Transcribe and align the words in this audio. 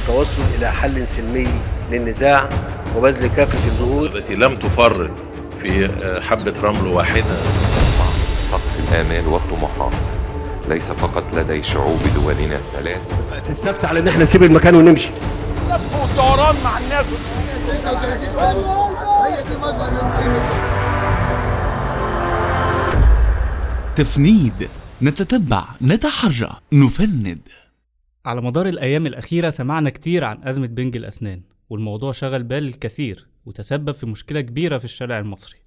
والتوصل 0.00 0.42
إلى 0.58 0.72
حل 0.72 1.08
سلمي 1.08 1.48
للنزاع 1.90 2.48
وبذل 2.96 3.26
كافة 3.36 3.68
الجهود. 3.68 4.16
التي 4.16 4.34
لم 4.34 4.56
تفرط 4.56 5.10
في 5.60 5.88
حبة 6.22 6.60
رمل 6.60 6.86
واحدة. 6.86 7.36
سقف 8.44 8.80
الآمال 8.88 9.26
والطموحات 9.28 9.92
ليس 10.68 10.90
فقط 10.92 11.24
لدي 11.34 11.62
شعوب 11.62 11.98
دولنا 12.14 12.56
الثلاث. 12.56 13.22
تستفتى 13.48 13.86
على 13.86 14.00
إن 14.00 14.08
إحنا 14.08 14.22
نسيب 14.22 14.42
المكان 14.42 14.74
ونمشي. 14.74 15.10
مع 16.64 16.78
الناس 16.78 17.06
تفنيد 23.96 24.68
نتتبع 25.02 25.64
نتحرى 25.82 26.50
نفند. 26.72 27.38
على 28.26 28.40
مدار 28.40 28.68
الأيام 28.68 29.06
الأخيرة 29.06 29.50
سمعنا 29.50 29.90
كتير 29.90 30.24
عن 30.24 30.48
أزمة 30.48 30.66
بنج 30.66 30.96
الأسنان 30.96 31.42
والموضوع 31.70 32.12
شغل 32.12 32.42
بال 32.42 32.68
الكثير 32.68 33.28
وتسبب 33.46 33.92
في 33.92 34.06
مشكلة 34.06 34.40
كبيرة 34.40 34.78
في 34.78 34.84
الشارع 34.84 35.18
المصري. 35.18 35.58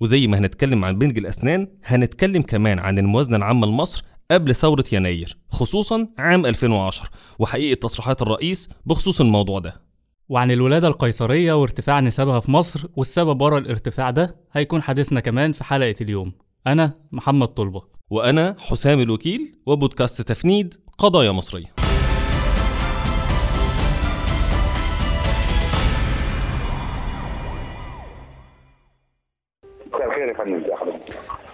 وزي 0.00 0.26
ما 0.26 0.38
هنتكلم 0.38 0.84
عن 0.84 0.98
بنج 0.98 1.18
الأسنان 1.18 1.68
هنتكلم 1.84 2.42
كمان 2.42 2.78
عن 2.78 2.98
الموازنة 2.98 3.36
العامة 3.36 3.66
لمصر 3.66 4.04
قبل 4.30 4.54
ثورة 4.54 4.84
يناير 4.92 5.36
خصوصا 5.48 6.08
عام 6.18 6.46
2010 6.46 7.08
وحقيقة 7.38 7.78
تصريحات 7.80 8.22
الرئيس 8.22 8.68
بخصوص 8.86 9.20
الموضوع 9.20 9.58
ده. 9.58 9.82
وعن 10.28 10.50
الولادة 10.50 10.88
القيصرية 10.88 11.52
وارتفاع 11.52 12.00
نسبها 12.00 12.40
في 12.40 12.50
مصر 12.50 12.88
والسبب 12.96 13.42
ورا 13.42 13.58
الارتفاع 13.58 14.10
ده 14.10 14.36
هيكون 14.52 14.82
حديثنا 14.82 15.20
كمان 15.20 15.52
في 15.52 15.64
حلقة 15.64 15.94
اليوم. 16.00 16.32
أنا 16.66 16.94
محمد 17.12 17.48
طلبة. 17.48 17.82
وأنا 18.10 18.56
حسام 18.58 19.00
الوكيل 19.00 19.58
وبودكاست 19.66 20.22
تفنيد 20.22 20.74
قضايا 20.98 21.30
مصرية. 21.32 21.75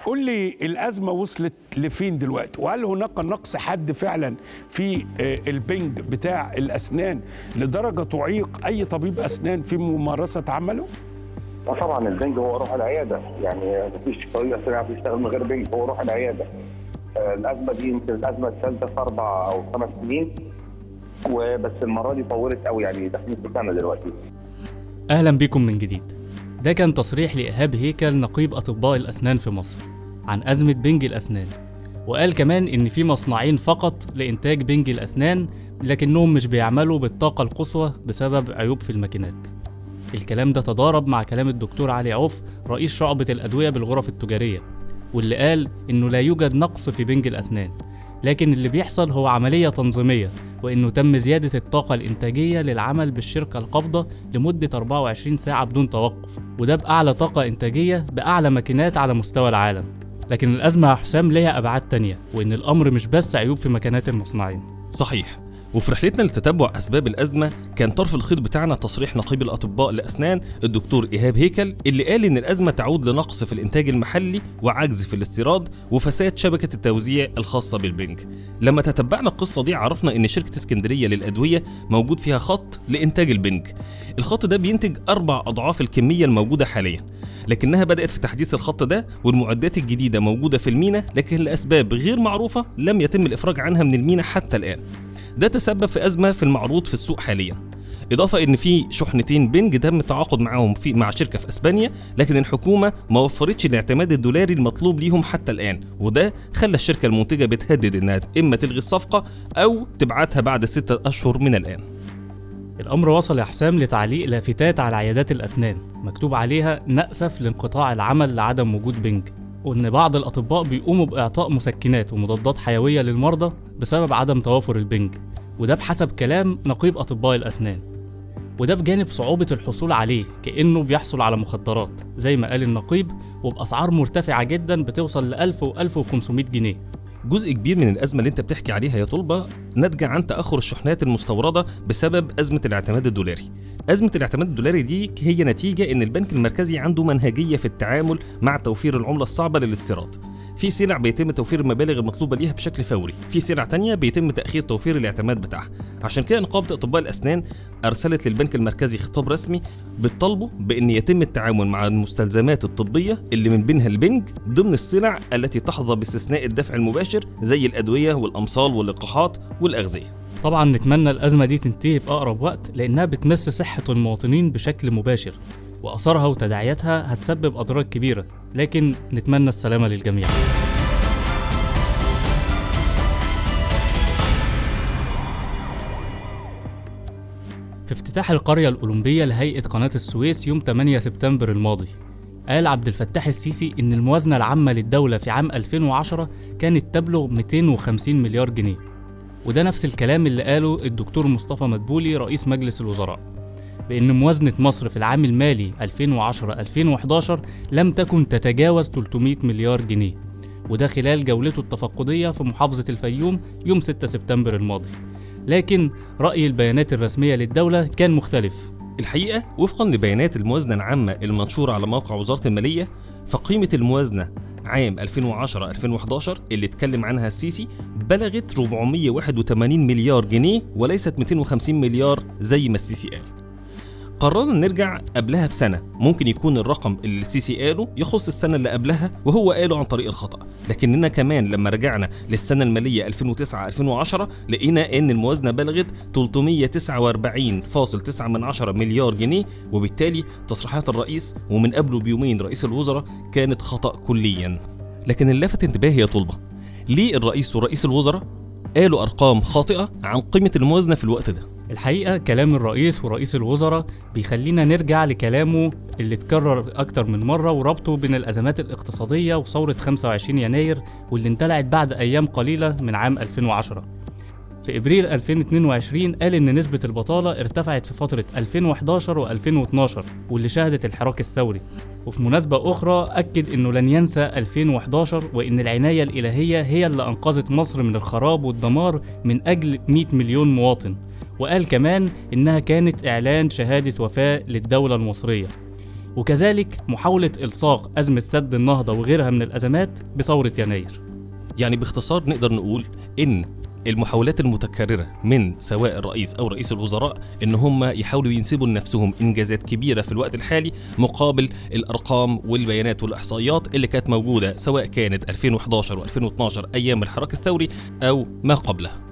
قول 0.06 0.24
لي 0.26 0.48
الأزمة 0.62 1.12
وصلت 1.12 1.52
لفين 1.76 2.18
دلوقتي؟ 2.18 2.62
وهل 2.62 2.84
هناك 2.84 3.18
نقص 3.18 3.56
حد 3.56 3.92
فعلا 3.92 4.34
في 4.70 5.06
آه، 5.20 5.38
البنج 5.50 6.00
بتاع 6.00 6.52
الأسنان 6.52 7.20
لدرجة 7.56 8.02
تعيق 8.02 8.66
أي 8.66 8.84
طبيب 8.84 9.18
أسنان 9.20 9.62
في 9.62 9.76
ممارسة 9.76 10.44
عمله؟ 10.48 10.84
آه 11.68 11.80
طبعا 11.80 12.08
البنج 12.08 12.38
هو 12.38 12.56
روح 12.56 12.72
العيادة. 12.72 13.20
يعني 13.42 13.90
مفيش 13.96 14.26
طريقة 14.34 14.60
سريعة 14.64 14.82
بيشتغل 14.82 15.18
من 15.18 15.26
غير 15.26 15.42
بنج 15.42 15.66
هو 15.74 15.84
روح 15.84 16.00
العيادة. 16.00 16.44
آه، 17.16 17.34
الأزمة 17.34 17.72
دي 17.72 17.88
يمكن 17.88 18.14
الأزمة 18.14 18.48
الثالثة 18.48 18.86
في 18.86 19.00
أربع 19.00 19.52
أو 19.52 19.62
خمس 19.72 19.88
سنين 20.02 20.28
وبس 21.30 21.72
المرة 21.82 22.14
دي 22.14 22.22
طولت 22.22 22.66
قوي 22.66 22.82
يعني 22.82 23.08
داخلين 23.08 23.36
في 23.36 23.48
سنة 23.54 23.72
دلوقتي. 23.72 24.12
أهلا 25.10 25.30
بيكم 25.30 25.62
من 25.62 25.78
جديد. 25.78 26.21
ده 26.62 26.72
كان 26.72 26.94
تصريح 26.94 27.36
لإيهاب 27.36 27.74
هيكل 27.74 28.16
نقيب 28.16 28.54
أطباء 28.54 28.96
الأسنان 28.96 29.36
في 29.36 29.50
مصر 29.50 29.78
عن 30.24 30.42
أزمة 30.42 30.72
بنج 30.72 31.04
الأسنان. 31.04 31.46
وقال 32.06 32.34
كمان 32.34 32.68
إن 32.68 32.88
في 32.88 33.04
مصنعين 33.04 33.56
فقط 33.56 33.94
لإنتاج 34.14 34.62
بنج 34.62 34.90
الأسنان 34.90 35.48
لكنهم 35.82 36.32
مش 36.34 36.46
بيعملوا 36.46 36.98
بالطاقة 36.98 37.42
القصوى 37.42 37.92
بسبب 38.06 38.50
عيوب 38.50 38.80
في 38.82 38.90
الماكينات. 38.90 39.46
الكلام 40.14 40.52
ده 40.52 40.60
تضارب 40.60 41.06
مع 41.06 41.22
كلام 41.22 41.48
الدكتور 41.48 41.90
علي 41.90 42.12
عوف 42.12 42.42
رئيس 42.66 42.94
شعبة 42.94 43.26
الأدوية 43.30 43.70
بالغرف 43.70 44.08
التجارية 44.08 44.62
واللي 45.14 45.36
قال 45.36 45.68
إنه 45.90 46.10
لا 46.10 46.20
يوجد 46.20 46.54
نقص 46.54 46.90
في 46.90 47.04
بنج 47.04 47.26
الأسنان 47.26 47.70
لكن 48.24 48.52
اللي 48.52 48.68
بيحصل 48.68 49.10
هو 49.10 49.26
عملية 49.26 49.68
تنظيمية 49.68 50.30
وإنه 50.62 50.90
تم 50.90 51.18
زيادة 51.18 51.50
الطاقة 51.58 51.94
الإنتاجية 51.94 52.62
للعمل 52.62 53.10
بالشركة 53.10 53.58
القابضة 53.58 54.06
لمدة 54.34 54.70
24 54.74 55.36
ساعة 55.36 55.64
بدون 55.64 55.90
توقف 55.90 56.38
وده 56.58 56.76
بأعلى 56.76 57.14
طاقة 57.14 57.46
إنتاجية 57.46 58.06
بأعلى 58.12 58.50
ماكينات 58.50 58.96
على 58.96 59.14
مستوى 59.14 59.48
العالم. 59.48 59.84
لكن 60.30 60.54
الأزمة 60.54 60.90
يا 60.90 60.94
حسام 60.94 61.32
ليها 61.32 61.58
أبعاد 61.58 61.80
تانية 61.88 62.18
وإن 62.34 62.52
الأمر 62.52 62.90
مش 62.90 63.06
بس 63.06 63.36
عيوب 63.36 63.58
في 63.58 63.68
ماكينات 63.68 64.08
المصنعين. 64.08 64.62
صحيح. 64.92 65.38
وفي 65.74 65.92
رحلتنا 65.92 66.22
لتتبع 66.22 66.72
أسباب 66.76 67.06
الأزمة 67.06 67.50
كان 67.76 67.90
طرف 67.90 68.14
الخيط 68.14 68.38
بتاعنا 68.40 68.74
تصريح 68.74 69.16
نقيب 69.16 69.42
الأطباء 69.42 69.90
لأسنان 69.90 70.40
الدكتور 70.64 71.08
إيهاب 71.12 71.36
هيكل 71.36 71.74
اللي 71.86 72.04
قال 72.04 72.24
إن 72.24 72.36
الأزمة 72.38 72.70
تعود 72.70 73.08
لنقص 73.08 73.44
في 73.44 73.52
الإنتاج 73.52 73.88
المحلي 73.88 74.40
وعجز 74.62 75.04
في 75.04 75.14
الاستيراد 75.16 75.68
وفساد 75.90 76.38
شبكة 76.38 76.74
التوزيع 76.74 77.28
الخاصة 77.38 77.78
بالبنج 77.78 78.20
لما 78.60 78.82
تتبعنا 78.82 79.28
القصة 79.28 79.62
دي 79.64 79.74
عرفنا 79.74 80.16
إن 80.16 80.28
شركة 80.28 80.56
اسكندرية 80.56 81.06
للأدوية 81.08 81.62
موجود 81.90 82.20
فيها 82.20 82.38
خط 82.38 82.80
لإنتاج 82.88 83.30
البنج 83.30 83.66
الخط 84.18 84.46
ده 84.46 84.56
بينتج 84.56 84.96
أربع 85.08 85.42
أضعاف 85.46 85.80
الكمية 85.80 86.24
الموجودة 86.24 86.64
حاليا 86.64 87.00
لكنها 87.48 87.84
بدأت 87.84 88.10
في 88.10 88.20
تحديث 88.20 88.54
الخط 88.54 88.82
ده 88.82 89.06
والمعدات 89.24 89.78
الجديدة 89.78 90.20
موجودة 90.20 90.58
في 90.58 90.70
المينا 90.70 91.04
لكن 91.16 91.36
لأسباب 91.36 91.94
غير 91.94 92.20
معروفة 92.20 92.64
لم 92.78 93.00
يتم 93.00 93.26
الإفراج 93.26 93.60
عنها 93.60 93.82
من 93.82 93.94
المينا 93.94 94.22
حتى 94.22 94.56
الآن. 94.56 94.78
ده 95.38 95.48
تسبب 95.48 95.86
في 95.86 96.06
أزمة 96.06 96.32
في 96.32 96.42
المعروض 96.42 96.86
في 96.86 96.94
السوق 96.94 97.20
حاليا. 97.20 97.54
إضافة 98.12 98.42
إن 98.42 98.56
في 98.56 98.86
شحنتين 98.90 99.48
بنج 99.50 99.76
تم 99.80 100.00
التعاقد 100.00 100.40
معاهم 100.40 100.74
في 100.74 100.92
مع 100.92 101.10
شركة 101.10 101.38
في 101.38 101.48
أسبانيا 101.48 101.92
لكن 102.18 102.36
الحكومة 102.36 102.92
ما 103.10 103.20
وفرتش 103.20 103.66
الاعتماد 103.66 104.12
الدولاري 104.12 104.54
المطلوب 104.54 105.00
ليهم 105.00 105.22
حتى 105.22 105.52
الآن 105.52 105.80
وده 106.00 106.32
خلى 106.54 106.74
الشركة 106.74 107.06
المنتجة 107.06 107.44
بتهدد 107.44 107.96
إنها 107.96 108.20
إما 108.38 108.56
تلغي 108.56 108.78
الصفقة 108.78 109.24
أو 109.56 109.86
تبعتها 109.98 110.40
بعد 110.40 110.64
ستة 110.64 111.08
أشهر 111.08 111.38
من 111.38 111.54
الآن. 111.54 111.80
الأمر 112.80 113.08
وصل 113.08 113.38
يا 113.38 113.44
حسام 113.44 113.78
لتعليق 113.78 114.28
لافتات 114.28 114.80
على 114.80 114.96
عيادات 114.96 115.32
الأسنان 115.32 115.76
مكتوب 115.94 116.34
عليها 116.34 116.80
نأسف 116.86 117.40
لانقطاع 117.40 117.92
العمل 117.92 118.34
لعدم 118.34 118.74
وجود 118.74 119.02
بنج. 119.02 119.28
وإن 119.64 119.90
بعض 119.90 120.16
الأطباء 120.16 120.62
بيقوموا 120.62 121.06
بإعطاء 121.06 121.50
مسكنات 121.50 122.12
ومضادات 122.12 122.58
حيوية 122.58 123.02
للمرضى 123.02 123.54
بسبب 123.78 124.12
عدم 124.12 124.40
توافر 124.40 124.76
البنج 124.76 125.14
وده 125.58 125.74
بحسب 125.74 126.10
كلام 126.10 126.58
نقيب 126.66 126.98
أطباء 126.98 127.36
الأسنان. 127.36 127.80
وده 128.60 128.74
بجانب 128.74 129.10
صعوبة 129.10 129.46
الحصول 129.52 129.92
عليه 129.92 130.24
كأنه 130.42 130.82
بيحصل 130.82 131.20
على 131.20 131.36
مخدرات 131.36 131.90
زي 132.16 132.36
ما 132.36 132.50
قال 132.50 132.62
النقيب 132.62 133.10
وبأسعار 133.42 133.90
مرتفعة 133.90 134.42
جدا 134.42 134.82
بتوصل 134.82 135.30
ل 135.30 135.34
1000 135.34 135.62
و 135.62 135.74
1500 135.78 136.44
جنيه. 136.44 136.76
جزء 137.24 137.52
كبير 137.52 137.78
من 137.78 137.88
الأزمة 137.88 138.18
اللي 138.18 138.30
أنت 138.30 138.40
بتحكي 138.40 138.72
عليها 138.72 138.98
يا 138.98 139.04
طلبة 139.04 139.46
ناتجة 139.76 140.06
عن 140.06 140.26
تأخر 140.26 140.58
الشحنات 140.58 141.02
المستوردة 141.02 141.66
بسبب 141.86 142.40
أزمة 142.40 142.60
الاعتماد 142.64 143.06
الدولاري. 143.06 143.50
أزمة 143.90 144.10
الاعتماد 144.16 144.48
الدولاري 144.48 144.82
دي 144.82 145.10
هي 145.20 145.44
نتيجة 145.44 145.92
إن 145.92 146.02
البنك 146.02 146.32
المركزي 146.32 146.78
عنده 146.78 147.04
منهجية 147.04 147.56
في 147.56 147.64
التعامل 147.64 148.18
مع 148.42 148.56
توفير 148.56 148.96
العملة 148.96 149.22
الصعبة 149.22 149.58
للاستيراد. 149.58 150.16
في 150.62 150.70
سلع 150.70 150.96
بيتم 150.96 151.30
توفير 151.30 151.60
المبالغ 151.60 151.98
المطلوبة 151.98 152.36
ليها 152.36 152.52
بشكل 152.52 152.84
فوري، 152.84 153.14
في 153.30 153.40
سلع 153.40 153.64
تانية 153.64 153.94
بيتم 153.94 154.30
تأخير 154.30 154.62
توفير 154.62 154.96
الاعتماد 154.96 155.40
بتاعها. 155.40 155.68
عشان 156.02 156.22
كده 156.22 156.40
نقابة 156.40 156.74
أطباء 156.74 157.02
الأسنان 157.02 157.42
أرسلت 157.84 158.28
للبنك 158.28 158.54
المركزي 158.54 158.98
خطاب 158.98 159.28
رسمي 159.28 159.62
بتطالبه 160.00 160.50
بأن 160.60 160.90
يتم 160.90 161.22
التعامل 161.22 161.66
مع 161.66 161.86
المستلزمات 161.86 162.64
الطبية 162.64 163.24
اللي 163.32 163.48
من 163.48 163.62
بينها 163.62 163.86
البنج 163.86 164.22
ضمن 164.48 164.74
السلع 164.74 165.18
التي 165.32 165.60
تحظى 165.60 165.96
باستثناء 165.96 166.44
الدفع 166.44 166.74
المباشر 166.74 167.24
زي 167.42 167.66
الأدوية 167.66 168.14
والأمصال 168.14 168.74
واللقاحات 168.74 169.36
والأغذية. 169.60 170.14
طبعا 170.42 170.64
نتمنى 170.64 171.10
الأزمة 171.10 171.44
دي 171.44 171.58
تنتهي 171.58 172.00
في 172.00 172.10
أقرب 172.10 172.42
وقت 172.42 172.70
لأنها 172.74 173.04
بتمس 173.04 173.48
صحة 173.48 173.82
المواطنين 173.88 174.50
بشكل 174.50 174.90
مباشر 174.90 175.32
وأثرها 175.82 176.26
وتداعياتها 176.26 177.12
هتسبب 177.12 177.56
أضرار 177.56 177.82
كبيرة. 177.82 178.26
لكن 178.54 178.94
نتمنى 179.12 179.48
السلامة 179.48 179.88
للجميع. 179.88 180.28
في 187.86 187.92
افتتاح 187.92 188.30
القرية 188.30 188.68
الأولمبية 188.68 189.24
لهيئة 189.24 189.60
قناة 189.60 189.90
السويس 189.94 190.46
يوم 190.46 190.62
8 190.66 190.98
سبتمبر 190.98 191.50
الماضي 191.50 191.88
قال 192.48 192.66
عبد 192.66 192.88
الفتاح 192.88 193.26
السيسي 193.26 193.74
إن 193.80 193.92
الموازنة 193.92 194.36
العامة 194.36 194.72
للدولة 194.72 195.18
في 195.18 195.30
عام 195.30 195.50
2010 195.52 196.28
كانت 196.58 196.94
تبلغ 196.94 197.26
250 197.26 198.16
مليار 198.16 198.50
جنيه. 198.50 198.76
وده 199.46 199.62
نفس 199.62 199.84
الكلام 199.84 200.26
اللي 200.26 200.42
قاله 200.42 200.84
الدكتور 200.84 201.26
مصطفى 201.26 201.64
مدبولي 201.64 202.16
رئيس 202.16 202.48
مجلس 202.48 202.80
الوزراء. 202.80 203.31
بأن 203.88 204.10
موازنة 204.20 204.52
مصر 204.58 204.88
في 204.88 204.96
العام 204.96 205.24
المالي 205.24 205.72
2010-2011 205.80 207.32
لم 207.72 207.92
تكن 207.92 208.28
تتجاوز 208.28 208.88
300 208.88 209.36
مليار 209.42 209.80
جنيه 209.80 210.14
وده 210.70 210.86
خلال 210.86 211.24
جولته 211.24 211.60
التفقدية 211.60 212.30
في 212.30 212.42
محافظة 212.44 212.84
الفيوم 212.88 213.40
يوم 213.66 213.80
6 213.80 214.06
سبتمبر 214.06 214.56
الماضي. 214.56 214.88
لكن 215.46 215.90
رأي 216.20 216.46
البيانات 216.46 216.92
الرسمية 216.92 217.34
للدولة 217.34 217.86
كان 217.86 218.10
مختلف. 218.10 218.70
الحقيقة 219.00 219.42
وفقا 219.58 219.84
لبيانات 219.84 220.36
الموازنة 220.36 220.74
العامة 220.74 221.12
المنشورة 221.12 221.72
على 221.72 221.86
موقع 221.86 222.14
وزارة 222.14 222.48
المالية 222.48 222.88
فقيمة 223.26 223.68
الموازنة 223.74 224.28
عام 224.64 224.98
2010 224.98 225.70
2011 225.70 226.38
اللي 226.52 226.66
اتكلم 226.66 227.04
عنها 227.04 227.26
السيسي 227.26 227.68
بلغت 228.08 228.58
481 228.58 229.86
مليار 229.86 230.24
جنيه 230.24 230.60
وليست 230.76 231.18
250 231.18 231.80
مليار 231.80 232.24
زي 232.40 232.68
ما 232.68 232.74
السيسي 232.74 233.08
قال. 233.08 233.41
قررنا 234.22 234.54
نرجع 234.54 235.00
قبلها 235.16 235.46
بسنة. 235.46 235.82
ممكن 235.94 236.28
يكون 236.28 236.58
الرقم 236.58 236.96
اللي 237.04 237.20
السيسي 237.20 237.56
قاله 237.56 237.88
يخص 237.96 238.26
السنة 238.26 238.56
اللي 238.56 238.70
قبلها 238.70 239.10
وهو 239.24 239.52
قاله 239.52 239.78
عن 239.78 239.84
طريق 239.84 240.08
الخطأ. 240.08 240.38
لكننا 240.70 241.08
كمان 241.08 241.46
لما 241.46 241.70
رجعنا 241.70 242.10
للسنة 242.30 242.64
المالية 242.64 243.04
2009-2010 243.04 244.28
لقينا 244.48 244.98
إن 244.98 245.10
الموازنة 245.10 245.50
بلغت 245.50 245.86
349.9 246.14 248.28
من 248.28 248.44
عشرة 248.44 248.72
مليار 248.72 249.14
جنيه 249.14 249.44
وبالتالي 249.72 250.24
تصريحات 250.48 250.88
الرئيس 250.88 251.34
ومن 251.50 251.74
قبله 251.74 252.00
بيومين 252.00 252.40
رئيس 252.40 252.64
الوزراء 252.64 253.04
كانت 253.32 253.62
خطأ 253.62 253.96
كليا. 253.96 254.60
لكن 255.06 255.30
اللي 255.30 255.46
لفت 255.46 255.64
انتباهي 255.64 256.00
يا 256.00 256.06
طلبة 256.06 256.34
ليه 256.88 257.16
الرئيس 257.16 257.56
ورئيس 257.56 257.84
الوزراء 257.84 258.22
قالوا 258.76 259.02
أرقام 259.02 259.40
خاطئة 259.40 259.88
عن 260.02 260.20
قيمة 260.20 260.50
الموازنة 260.56 260.94
في 260.94 261.04
الوقت 261.04 261.30
ده؟ 261.30 261.42
الحقيقة 261.72 262.16
كلام 262.16 262.54
الرئيس 262.54 263.04
ورئيس 263.04 263.34
الوزراء 263.34 263.86
بيخلينا 264.14 264.64
نرجع 264.64 265.04
لكلامه 265.04 265.70
اللي 266.00 266.14
اتكرر 266.14 266.64
أكتر 266.74 267.04
من 267.06 267.26
مرة 267.26 267.52
وربطه 267.52 267.96
بين 267.96 268.14
الأزمات 268.14 268.60
الاقتصادية 268.60 269.34
وثورة 269.34 269.72
25 269.72 270.38
يناير 270.38 270.82
واللي 271.10 271.28
اندلعت 271.28 271.64
بعد 271.64 271.92
أيام 271.92 272.26
قليلة 272.26 272.76
من 272.80 272.94
عام 272.94 273.18
2010 273.18 273.82
في 274.64 274.76
إبريل 274.76 275.06
2022 275.06 276.14
قال 276.14 276.34
إن 276.34 276.54
نسبة 276.54 276.80
البطالة 276.84 277.30
ارتفعت 277.30 277.86
في 277.86 277.94
فترة 277.94 278.24
2011 278.36 279.38
و2012 279.38 280.04
واللي 280.30 280.48
شهدت 280.48 280.84
الحراك 280.84 281.20
الثوري. 281.20 281.60
وفي 282.06 282.22
مناسبة 282.22 282.70
أخرى 282.70 283.06
أكد 283.10 283.52
إنه 283.52 283.72
لن 283.72 283.88
ينسى 283.88 284.24
2011 284.24 285.24
وإن 285.34 285.60
العناية 285.60 286.02
الإلهية 286.02 286.62
هي 286.62 286.86
اللي 286.86 287.08
أنقذت 287.08 287.50
مصر 287.50 287.82
من 287.82 287.96
الخراب 287.96 288.44
والدمار 288.44 289.00
من 289.24 289.48
أجل 289.48 289.78
100 289.88 290.06
مليون 290.12 290.54
مواطن. 290.54 290.96
وقال 291.42 291.68
كمان 291.68 292.08
إنها 292.32 292.58
كانت 292.58 293.06
إعلان 293.06 293.50
شهادة 293.50 294.04
وفاة 294.04 294.42
للدولة 294.48 294.94
المصرية. 294.94 295.46
وكذلك 296.16 296.68
محاولة 296.88 297.30
إلصاق 297.38 297.98
أزمة 297.98 298.20
سد 298.20 298.54
النهضة 298.54 298.92
وغيرها 298.92 299.30
من 299.30 299.42
الأزمات 299.42 299.98
بثورة 300.16 300.52
يناير. 300.58 301.00
يعني 301.58 301.76
باختصار 301.76 302.22
نقدر 302.26 302.52
نقول 302.52 302.84
إن 303.18 303.44
المحاولات 303.86 304.40
المتكررة 304.40 305.06
من 305.24 305.60
سواء 305.60 305.98
الرئيس 305.98 306.34
أو 306.34 306.48
رئيس 306.48 306.72
الوزراء 306.72 307.18
إن 307.42 307.54
هم 307.54 307.84
يحاولوا 307.84 308.32
ينسبوا 308.32 308.66
لنفسهم 308.66 309.14
إنجازات 309.20 309.62
كبيرة 309.62 310.02
في 310.02 310.12
الوقت 310.12 310.34
الحالي 310.34 310.72
مقابل 310.98 311.48
الأرقام 311.72 312.38
والبيانات 312.44 313.02
والإحصائيات 313.02 313.74
اللي 313.74 313.86
كانت 313.86 314.10
موجودة 314.10 314.56
سواء 314.56 314.86
كانت 314.86 315.30
2011 315.30 316.00
و2012 316.00 316.66
أيام 316.74 317.02
الحراك 317.02 317.32
الثوري 317.32 317.68
أو 318.02 318.26
ما 318.42 318.54
قبلها. 318.54 319.11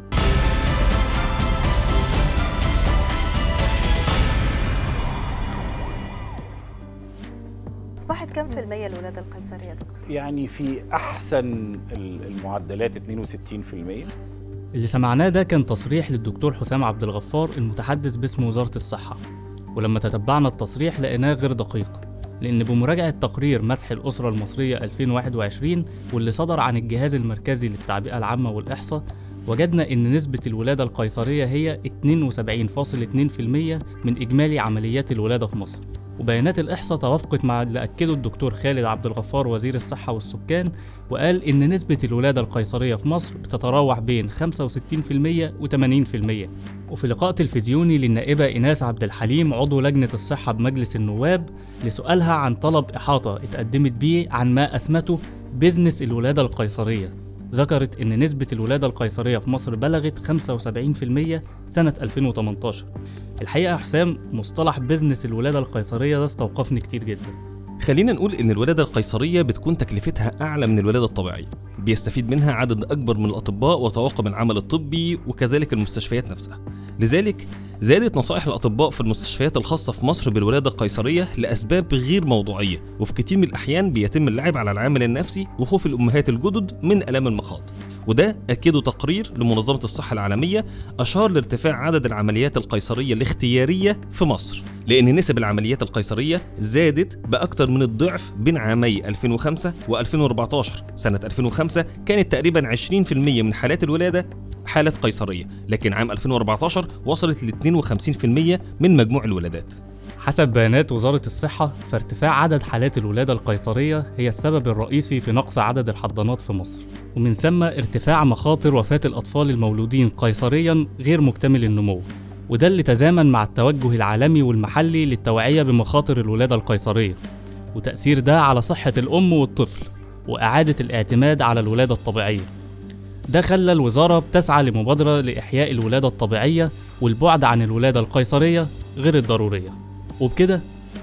أصبحت 8.30 8.46
كم 8.48 8.54
في 8.54 8.60
المية 8.60 8.86
الولادة 8.86 9.20
القيصرية 9.20 9.66
يا 9.68 9.74
دكتور؟ 9.74 10.10
يعني 10.10 10.48
في 10.48 10.82
أحسن 10.92 11.78
المعدلات 11.96 12.98
62% 12.98 12.98
اللي 14.74 14.86
سمعناه 14.86 15.28
ده 15.28 15.42
كان 15.42 15.66
تصريح 15.66 16.10
للدكتور 16.10 16.54
حسام 16.54 16.84
عبد 16.84 17.02
الغفار 17.02 17.50
المتحدث 17.56 18.16
باسم 18.16 18.44
وزارة 18.44 18.70
الصحة 18.76 19.16
ولما 19.76 19.98
تتبعنا 19.98 20.48
التصريح 20.48 21.00
لقيناه 21.00 21.32
غير 21.32 21.52
دقيق 21.52 22.00
لأن 22.40 22.62
بمراجعة 22.64 23.10
تقرير 23.10 23.62
مسح 23.62 23.90
الأسرة 23.90 24.28
المصرية 24.28 24.76
2021 24.76 25.84
واللي 26.12 26.30
صدر 26.30 26.60
عن 26.60 26.76
الجهاز 26.76 27.14
المركزي 27.14 27.68
للتعبئة 27.68 28.18
العامة 28.18 28.50
والإحصاء 28.50 29.02
وجدنا 29.46 29.92
إن 29.92 30.12
نسبة 30.12 30.38
الولادة 30.46 30.84
القيصرية 30.84 31.44
هي 31.44 31.80
72.2% 31.84 33.40
من 34.04 34.16
إجمالي 34.16 34.58
عمليات 34.58 35.12
الولادة 35.12 35.46
في 35.46 35.56
مصر. 35.56 35.82
وبيانات 36.20 36.58
الإحصاء 36.58 36.98
توافقت 36.98 37.44
مع 37.44 37.62
اللي 37.62 37.82
أكده 37.82 38.12
الدكتور 38.12 38.54
خالد 38.54 38.84
عبد 38.84 39.06
الغفار 39.06 39.48
وزير 39.48 39.74
الصحة 39.74 40.12
والسكان 40.12 40.72
وقال 41.10 41.44
إن 41.44 41.68
نسبة 41.68 41.98
الولادة 42.04 42.40
القيصرية 42.40 42.94
في 42.94 43.08
مصر 43.08 43.34
بتتراوح 43.36 43.98
بين 44.00 44.30
65% 44.30 44.34
و 45.60 45.66
80% 45.66 46.48
وفي 46.90 47.06
لقاء 47.06 47.30
تلفزيوني 47.30 47.98
للنائبة 47.98 48.46
إيناس 48.46 48.82
عبد 48.82 49.04
الحليم 49.04 49.54
عضو 49.54 49.80
لجنة 49.80 50.08
الصحة 50.14 50.52
بمجلس 50.52 50.96
النواب 50.96 51.48
لسؤالها 51.84 52.32
عن 52.32 52.54
طلب 52.54 52.90
إحاطة 52.90 53.36
اتقدمت 53.36 53.92
بيه 53.92 54.30
عن 54.30 54.54
ما 54.54 54.76
أسمته 54.76 55.18
بيزنس 55.54 56.02
الولادة 56.02 56.42
القيصرية. 56.42 57.29
ذكرت 57.54 58.00
إن 58.00 58.18
نسبة 58.18 58.46
الولادة 58.52 58.86
القيصرية 58.86 59.38
في 59.38 59.50
مصر 59.50 59.74
بلغت 59.74 60.18
75% 60.18 61.42
سنة 61.68 61.94
2018 62.02 62.84
الحقيقة 63.42 63.70
يا 63.72 63.76
حسام 63.76 64.18
مصطلح 64.32 64.78
بيزنس 64.78 65.26
الولادة 65.26 65.58
القيصرية 65.58 66.18
ده 66.18 66.24
استوقفني 66.24 66.80
كتير 66.80 67.04
جدا. 67.04 67.50
خلينا 67.82 68.12
نقول 68.12 68.34
إن 68.34 68.50
الولادة 68.50 68.82
القيصرية 68.82 69.42
بتكون 69.42 69.76
تكلفتها 69.76 70.32
أعلى 70.40 70.66
من 70.66 70.78
الولادة 70.78 71.04
الطبيعية. 71.04 71.46
بيستفيد 71.84 72.30
منها 72.30 72.52
عدد 72.52 72.84
أكبر 72.84 73.18
من 73.18 73.24
الأطباء 73.24 73.80
وطواقم 73.80 74.26
العمل 74.26 74.56
الطبي 74.56 75.18
وكذلك 75.26 75.72
المستشفيات 75.72 76.30
نفسها. 76.30 76.60
لذلك 77.00 77.46
زادت 77.80 78.16
نصائح 78.16 78.46
الأطباء 78.46 78.90
في 78.90 79.00
المستشفيات 79.00 79.56
الخاصة 79.56 79.92
في 79.92 80.06
مصر 80.06 80.30
بالولادة 80.30 80.70
القيصرية 80.70 81.28
لأسباب 81.38 81.94
غير 81.94 82.24
موضوعية 82.26 82.82
وفي 83.00 83.12
كتير 83.12 83.38
من 83.38 83.44
الأحيان 83.44 83.90
بيتم 83.90 84.28
اللعب 84.28 84.56
على 84.56 84.70
العامل 84.70 85.02
النفسي 85.02 85.46
وخوف 85.58 85.86
الأمهات 85.86 86.28
الجدد 86.28 86.78
من 86.82 87.02
الام 87.02 87.26
المخاض. 87.26 87.60
وده 88.06 88.36
أكده 88.50 88.80
تقرير 88.80 89.32
لمنظمة 89.36 89.80
الصحة 89.84 90.12
العالمية 90.14 90.64
أشار 91.00 91.30
لارتفاع 91.30 91.74
عدد 91.86 92.06
العمليات 92.06 92.56
القيصرية 92.56 93.14
الاختيارية 93.14 94.00
في 94.12 94.24
مصر 94.24 94.62
لأن 94.86 95.14
نسب 95.16 95.38
العمليات 95.38 95.82
القيصرية 95.82 96.40
زادت 96.58 97.18
بأكثر 97.28 97.70
من 97.70 97.82
الضعف 97.82 98.32
بين 98.38 98.56
عامي 98.56 99.08
2005 99.08 99.72
و2014 99.88 100.66
سنة 100.94 101.20
2005 101.24 101.69
كانت 102.06 102.32
تقريبا 102.32 102.76
20% 102.76 103.12
من 103.12 103.54
حالات 103.54 103.84
الولادة 103.84 104.26
حالات 104.66 104.96
قيصرية 104.96 105.48
لكن 105.68 105.92
عام 105.92 106.10
2014 106.10 106.88
وصلت 107.06 107.44
ل 107.44 107.52
52% 107.52 108.60
من 108.80 108.96
مجموع 108.96 109.24
الولادات. 109.24 109.74
حسب 110.18 110.48
بيانات 110.48 110.92
وزارة 110.92 111.20
الصحة 111.26 111.72
فارتفاع 111.92 112.42
عدد 112.42 112.62
حالات 112.62 112.98
الولادة 112.98 113.32
القيصرية 113.32 114.12
هي 114.16 114.28
السبب 114.28 114.68
الرئيسي 114.68 115.20
في 115.20 115.32
نقص 115.32 115.58
عدد 115.58 115.88
الحضانات 115.88 116.40
في 116.40 116.52
مصر. 116.52 116.80
ومن 117.16 117.32
ثم 117.32 117.62
ارتفاع 117.62 118.24
مخاطر 118.24 118.74
وفاة 118.74 119.00
الأطفال 119.04 119.50
المولودين 119.50 120.08
قيصريا 120.08 120.86
غير 121.00 121.20
مكتمل 121.20 121.64
النمو 121.64 122.00
وده 122.48 122.66
اللي 122.66 122.82
تزامن 122.82 123.26
مع 123.26 123.42
التوجه 123.42 123.94
العالمي 123.96 124.42
والمحلي 124.42 125.06
للتوعية 125.06 125.62
بمخاطر 125.62 126.20
الولادة 126.20 126.54
القيصرية. 126.54 127.14
وتأثير 127.74 128.18
ده 128.20 128.40
على 128.42 128.62
صحة 128.62 128.92
الأم 128.96 129.32
والطفل. 129.32 129.86
وإعادة 130.28 130.74
الاعتماد 130.80 131.42
على 131.42 131.60
الولادة 131.60 131.94
الطبيعية. 131.94 132.40
ده 133.28 133.40
خلى 133.40 133.72
الوزارة 133.72 134.18
بتسعى 134.18 134.62
لمبادرة 134.62 135.20
لإحياء 135.20 135.70
الولادة 135.70 136.08
الطبيعية 136.08 136.70
والبعد 137.00 137.44
عن 137.44 137.62
الولادة 137.62 138.00
القيصرية 138.00 138.66
غير 138.96 139.16
الضرورية. 139.16 139.70
وبكده 140.20 140.60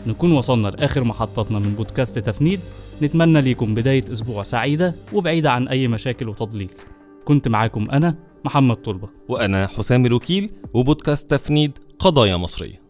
نكون 0.07 0.31
وصلنا 0.31 0.67
لآخر 0.67 1.03
محطتنا 1.03 1.59
من 1.59 1.73
بودكاست 1.73 2.19
تفنيد. 2.19 2.59
نتمنى 3.01 3.41
ليكم 3.41 3.75
بداية 3.75 4.03
أسبوع 4.11 4.43
سعيدة 4.43 4.95
وبعيدة 5.13 5.51
عن 5.51 5.67
أي 5.67 5.87
مشاكل 5.87 6.29
وتضليل. 6.29 6.71
كنت 7.25 7.47
معاكم 7.47 7.91
أنا 7.91 8.15
محمد 8.45 8.75
طلبة. 8.75 9.09
وأنا 9.27 9.67
حسام 9.67 10.05
الوكيل 10.05 10.49
وبودكاست 10.73 11.31
تفنيد 11.31 11.77
قضايا 11.99 12.37
مصرية. 12.37 12.81